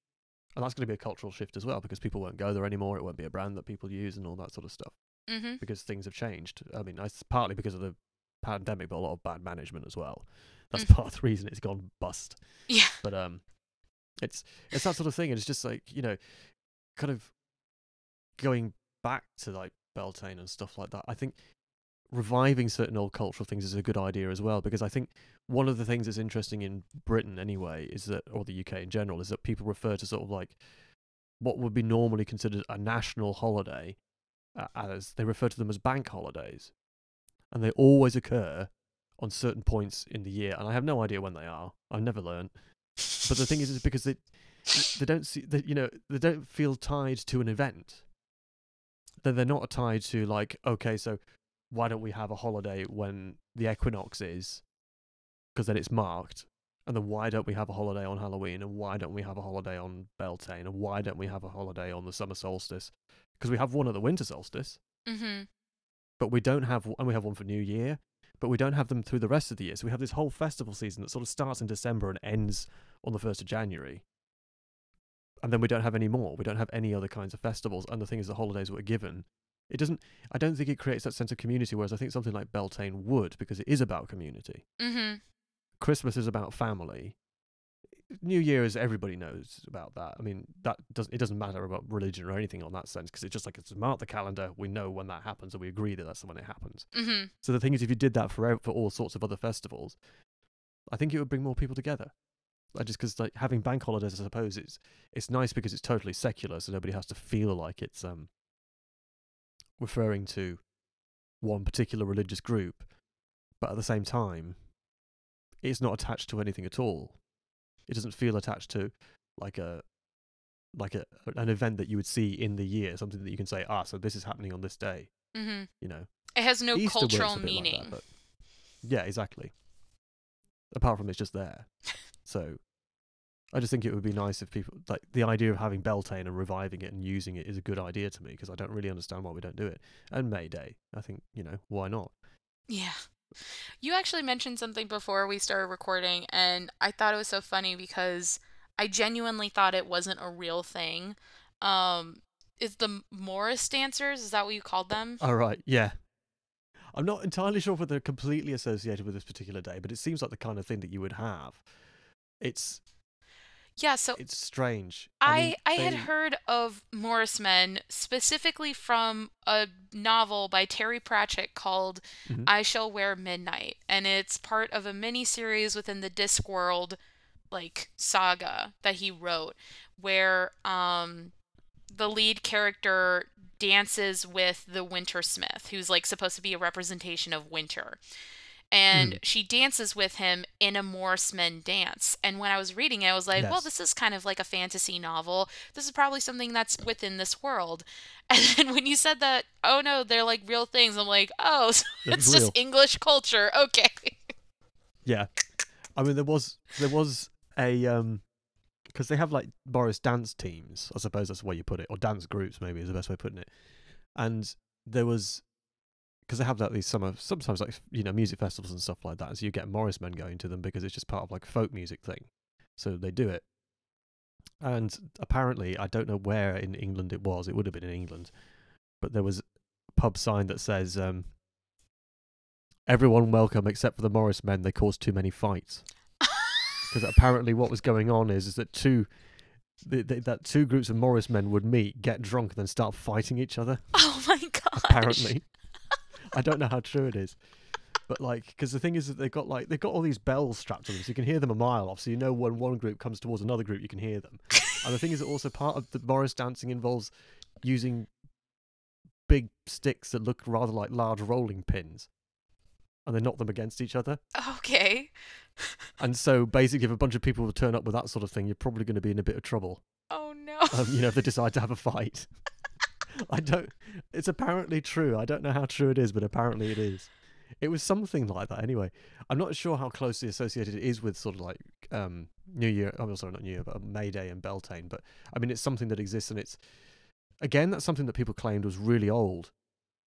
[0.55, 2.65] and that's going to be a cultural shift as well because people won't go there
[2.65, 2.97] anymore.
[2.97, 4.93] It won't be a brand that people use and all that sort of stuff
[5.27, 6.61] hmm because things have changed.
[6.75, 7.95] I mean, it's partly because of the
[8.41, 10.25] pandemic, but a lot of bad management as well.
[10.71, 10.95] That's Mm.
[10.95, 12.35] part of the reason it's gone bust.
[12.67, 12.85] Yeah.
[13.03, 13.41] But um,
[14.21, 16.15] it's it's that sort of thing, and it's just like you know,
[16.95, 17.31] kind of
[18.37, 21.05] going back to like Beltane and stuff like that.
[21.07, 21.35] I think
[22.11, 25.09] reviving certain old cultural things is a good idea as well because I think
[25.47, 28.89] one of the things that's interesting in Britain anyway is that, or the UK in
[28.89, 30.49] general, is that people refer to sort of like
[31.39, 33.95] what would be normally considered a national holiday
[34.57, 36.71] uh, as they refer to them as bank holidays,
[37.51, 38.67] and they always occur
[39.19, 41.73] on certain points in the year, and I have no idea when they are.
[41.91, 42.49] I've never learned.
[42.95, 44.15] But the thing is, is because they
[44.99, 48.03] they don't see that you know they don't feel tied to an event.
[49.23, 51.19] That they're not tied to like okay, so
[51.71, 54.63] why don't we have a holiday when the equinox is?
[55.53, 56.45] Because then it's marked.
[56.87, 58.63] And then why don't we have a holiday on Halloween?
[58.63, 60.65] And why don't we have a holiday on Beltane?
[60.65, 62.91] And why don't we have a holiday on the summer solstice?
[63.37, 65.41] Because we have one at the winter solstice, hmm
[66.19, 67.97] but we don't have, and we have one for New Year,
[68.39, 69.75] but we don't have them through the rest of the year.
[69.75, 72.67] So we have this whole festival season that sort of starts in December and ends
[73.03, 74.03] on the 1st of January.
[75.41, 76.35] And then we don't have any more.
[76.35, 77.85] We don't have any other kinds of festivals.
[77.89, 79.23] And the thing is, the holidays were given,
[79.69, 82.33] it doesn't, I don't think it creates that sense of community, whereas I think something
[82.33, 84.65] like Beltane would, because it is about community.
[84.79, 85.15] hmm
[85.79, 87.15] Christmas is about family.
[88.21, 90.15] New Year is everybody knows about that.
[90.19, 93.23] I mean, that doesn't it doesn't matter about religion or anything on that sense because
[93.23, 94.49] it's just like it's mark the calendar.
[94.57, 96.85] We know when that happens, and we agree that that's when it happens.
[96.93, 99.37] hmm So the thing is, if you did that for for all sorts of other
[99.37, 99.95] festivals,
[100.91, 102.11] I think it would bring more people together.
[102.85, 104.79] Just because like having bank holidays, I suppose it's
[105.11, 108.29] it's nice because it's totally secular, so nobody has to feel like it's um
[109.79, 110.59] referring to
[111.41, 112.83] one particular religious group,
[113.61, 114.55] but at the same time,
[115.61, 117.15] it's not attached to anything at all.
[117.87, 118.91] It doesn't feel attached to
[119.39, 119.81] like a
[120.77, 121.05] like a
[121.35, 123.83] an event that you would see in the year, something that you can say, ah,
[123.83, 125.09] so this is happening on this day.
[125.35, 126.05] hmm You know,
[126.35, 127.93] It has no Easter cultural bit like that, meaning.
[128.83, 129.51] yeah, exactly.
[130.75, 131.65] Apart from it's just there.
[132.29, 132.57] so
[133.53, 136.27] I just think it would be nice if people like the idea of having Beltane
[136.27, 138.69] and reviving it and using it is a good idea to me because I don't
[138.69, 139.81] really understand why we don't do it.
[140.11, 142.11] And May Day, I think you know why not?
[142.67, 142.93] Yeah.
[143.81, 147.75] You actually mentioned something before we started recording, and I thought it was so funny
[147.75, 148.39] because
[148.77, 151.15] I genuinely thought it wasn't a real thing.
[151.61, 152.21] Um,
[152.59, 155.17] is the Morris dancers, is that what you called them?
[155.21, 155.91] All right, yeah.
[156.95, 160.21] I'm not entirely sure whether they're completely associated with this particular day, but it seems
[160.21, 161.59] like the kind of thing that you would have.
[162.39, 162.81] It's
[163.77, 165.09] Yeah, so it's strange.
[165.21, 171.55] I mean, I had heard of Morris Men specifically from a novel by Terry Pratchett
[171.55, 172.43] called Mhm.
[172.45, 176.95] I Shall Wear Midnight, and it's part of a mini series within the Discworld
[177.51, 179.55] like saga that he wrote,
[179.99, 181.31] where um
[181.91, 187.47] the lead character dances with the Wintersmith, who's like supposed to be a representation of
[187.51, 187.97] winter.
[188.71, 189.19] And Mm.
[189.23, 192.17] she dances with him in a Morris Men dance.
[192.23, 194.39] And when I was reading it, I was like, well, this is kind of like
[194.39, 195.49] a fantasy novel.
[195.73, 197.83] This is probably something that's within this world.
[198.31, 201.71] And then when you said that, oh no, they're like real things, I'm like, oh,
[201.71, 202.51] so It's it's just.
[202.57, 203.49] English culture.
[203.65, 203.87] Okay.
[205.03, 205.25] Yeah,
[205.97, 208.21] I mean there was there was a um
[208.85, 210.91] because they have like Morris dance teams.
[210.95, 213.09] I suppose that's the way you put it, or dance groups maybe is the best
[213.09, 213.49] way of putting it.
[214.15, 214.53] And
[214.85, 215.41] there was
[216.29, 219.17] because they have like these summer sometimes like you know music festivals and stuff like
[219.17, 219.35] that.
[219.35, 221.73] So you get Morris men going to them because it's just part of like folk
[221.73, 222.25] music thing.
[222.77, 223.41] So they do it.
[224.61, 227.47] And apparently, I don't know where in England it was.
[227.47, 228.29] It would have been in England,
[229.01, 229.43] but there was a
[229.97, 231.25] pub sign that says um,
[232.87, 234.61] "Everyone welcome except for the Morris men.
[234.61, 235.83] They cause too many fights."
[236.91, 239.05] Because apparently, what was going on is is that two
[239.87, 242.95] th th that two groups of Morris men would meet, get drunk, and then start
[242.95, 243.79] fighting each other.
[243.93, 244.81] Oh my god!
[244.83, 245.43] Apparently,
[246.35, 247.35] I don't know how true it is.
[248.07, 250.57] But like, because the thing is that they've got like they've got all these bells
[250.57, 251.99] strapped to them, so you can hear them a mile off.
[251.99, 254.39] So you know when one group comes towards another group, you can hear them.
[254.85, 257.11] and the thing is that also part of the Morris dancing involves
[257.63, 258.07] using
[259.27, 262.09] big sticks that look rather like large rolling pins,
[263.05, 264.17] and they knock them against each other.
[264.57, 265.11] Okay.
[265.99, 268.31] And so basically, if a bunch of people will turn up with that sort of
[268.31, 269.81] thing, you're probably going to be in a bit of trouble.
[270.09, 270.57] Oh no.
[270.73, 272.27] Um, you know, if they decide to have a fight.
[273.29, 273.69] I don't.
[274.13, 275.17] It's apparently true.
[275.17, 277.09] I don't know how true it is, but apparently it is.
[277.61, 278.63] It was something like that.
[278.63, 278.91] Anyway,
[279.29, 281.57] I'm not sure how closely associated it is with sort of like
[281.91, 282.93] um, New Year.
[282.99, 284.87] I'm oh, sorry, not New Year, but May Day and Beltane.
[284.87, 285.01] But
[285.33, 286.57] I mean, it's something that exists, and it's
[287.41, 289.51] again that's something that people claimed was really old,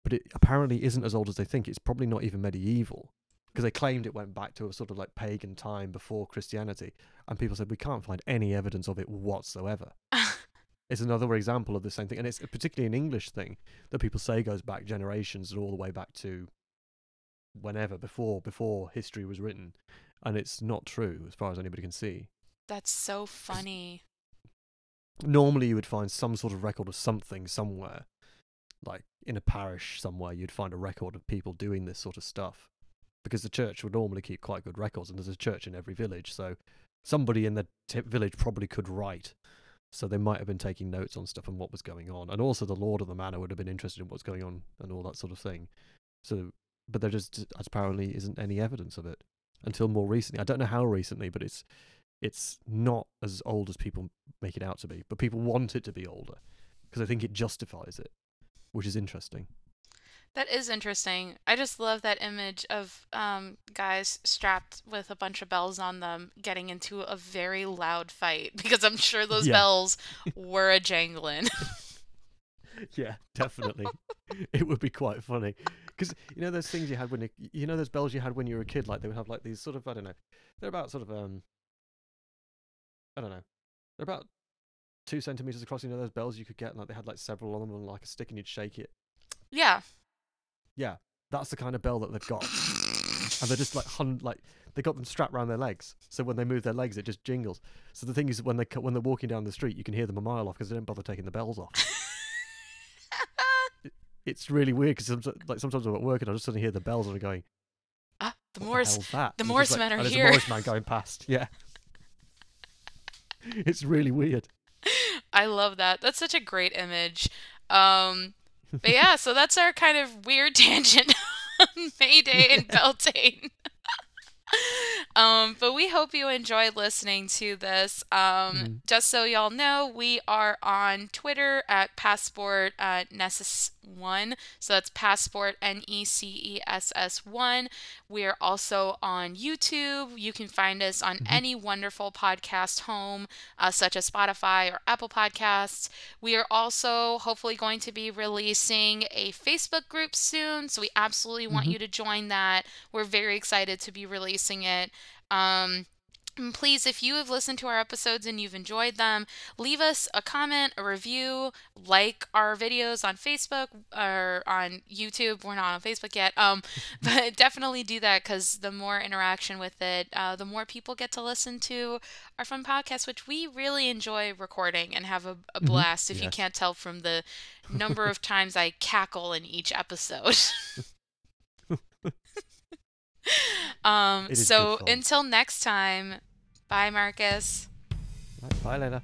[0.04, 1.68] but it apparently isn't as old as they think.
[1.68, 3.14] It's probably not even medieval
[3.48, 6.94] because they claimed it went back to a sort of like pagan time before Christianity,
[7.28, 9.92] and people said we can't find any evidence of it whatsoever.
[10.90, 13.58] It's another example of the same thing, and it's particularly an English thing
[13.92, 16.48] that people say goes back generations and all the way back to
[17.60, 19.74] whenever before before history was written,
[20.24, 22.28] and it's not true as far as anybody can see.
[22.68, 24.04] That's so funny.
[25.24, 28.06] Normally, you would find some sort of record of something somewhere,
[28.84, 30.34] like in a parish somewhere.
[30.34, 32.68] You'd find a record of people doing this sort of stuff,
[33.24, 35.94] because the church would normally keep quite good records, and there's a church in every
[35.94, 36.56] village, so
[37.04, 39.36] somebody in the t- village probably could write.
[39.92, 42.42] So they might have been taking notes on stuff and what was going on, and
[42.42, 44.92] also the lord of the manor would have been interested in what's going on and
[44.92, 45.68] all that sort of thing.
[46.24, 46.52] So,
[46.88, 49.24] but there just apparently isn't any evidence of it
[49.64, 50.40] until more recently.
[50.40, 51.64] I don't know how recently, but it's
[52.22, 54.10] it's not as old as people
[54.42, 55.04] make it out to be.
[55.08, 56.36] But people want it to be older
[56.90, 58.12] because I think it justifies it,
[58.72, 59.48] which is interesting.
[60.36, 61.36] That is interesting.
[61.46, 66.00] I just love that image of um, guys strapped with a bunch of bells on
[66.00, 69.54] them getting into a very loud fight because I'm sure those Yeah.
[69.54, 69.98] bells
[70.36, 71.48] were a jangling.
[72.96, 73.88] Yeah, definitely.
[74.54, 75.56] it would be quite funny
[75.88, 78.36] because you know those things you had when you you know those bells you had
[78.38, 80.06] when you were a kid, like they would have like these sort of I don't
[80.06, 80.14] know,
[80.60, 81.42] they're about sort of um
[83.18, 83.42] I don't know,
[83.98, 84.28] they're about
[85.06, 85.84] two centimeters across.
[85.84, 87.86] You know those bells you could get, like they had like several of them on
[87.86, 88.92] like a stick, and you'd shake it.
[89.52, 89.82] yeah.
[90.76, 90.96] Yeah,
[91.32, 94.38] that's the kind of bell that they've got, and they're just like hun like
[94.76, 97.24] they got them strapped around their legs, so when they move their legs, it just
[97.24, 97.60] jingles.
[97.94, 99.94] So the thing is, when they co- when they're walking down the street, you can
[99.94, 101.72] hear them a mile off because they don't bother taking the bells off.
[104.26, 106.82] it's really weird because like sometimes I'm at work and I just suddenly hear the
[106.82, 107.44] bells and I'm going,
[108.22, 108.98] ah, the what Morris.
[108.98, 109.38] the hell's that?
[109.38, 111.26] the And it's Morris just are "Oh, there's here." a Morris man going past.
[111.28, 111.48] Yeah,
[113.44, 114.48] it's really weird.
[115.34, 116.02] I love that.
[116.02, 117.30] That's such a great image.
[117.70, 118.34] Um,
[118.82, 121.14] but yeah, so that's our kind of weird tangent
[121.60, 123.50] on Mayday and Beltane.
[125.16, 128.04] um, but we hope you enjoyed listening to this.
[128.12, 128.80] Um, Mhm.
[128.88, 134.36] Just so y'all know, we are on Twitter at Passport uh, Nessus One.
[134.60, 137.70] So that's Passport N E C E S S One.
[138.08, 140.18] We're also on YouTube.
[140.18, 141.26] You can find us on Mhm.
[141.30, 145.90] any wonderful podcast home, uh, such as Spotify or Apple Podcasts.
[146.22, 150.70] We are also hopefully going to be releasing a Facebook group soon.
[150.70, 151.72] So we absolutely want Mhm.
[151.72, 152.66] you to join that.
[152.92, 154.92] We're very excited to be releasing it.
[155.32, 155.86] Um,
[156.40, 159.28] and please, if you have listened to our episodes and you've enjoyed them,
[159.58, 165.44] leave us a comment, a review, like our videos on Facebook or on YouTube.
[165.44, 166.64] We're not on Facebook yet, um,
[167.02, 171.12] but definitely do that because the more interaction with it, uh, the more people get
[171.14, 172.00] to listen to
[172.40, 175.66] our fun podcast, which we really enjoy recording and have a, a Mhm.
[175.68, 176.10] blast.
[176.10, 177.24] If you can't tell from the
[177.70, 180.38] number of times I cackle in each episode.
[183.84, 186.16] um, It is good so until next time,
[186.70, 187.68] bye, Marcus.
[188.64, 189.02] Bye later.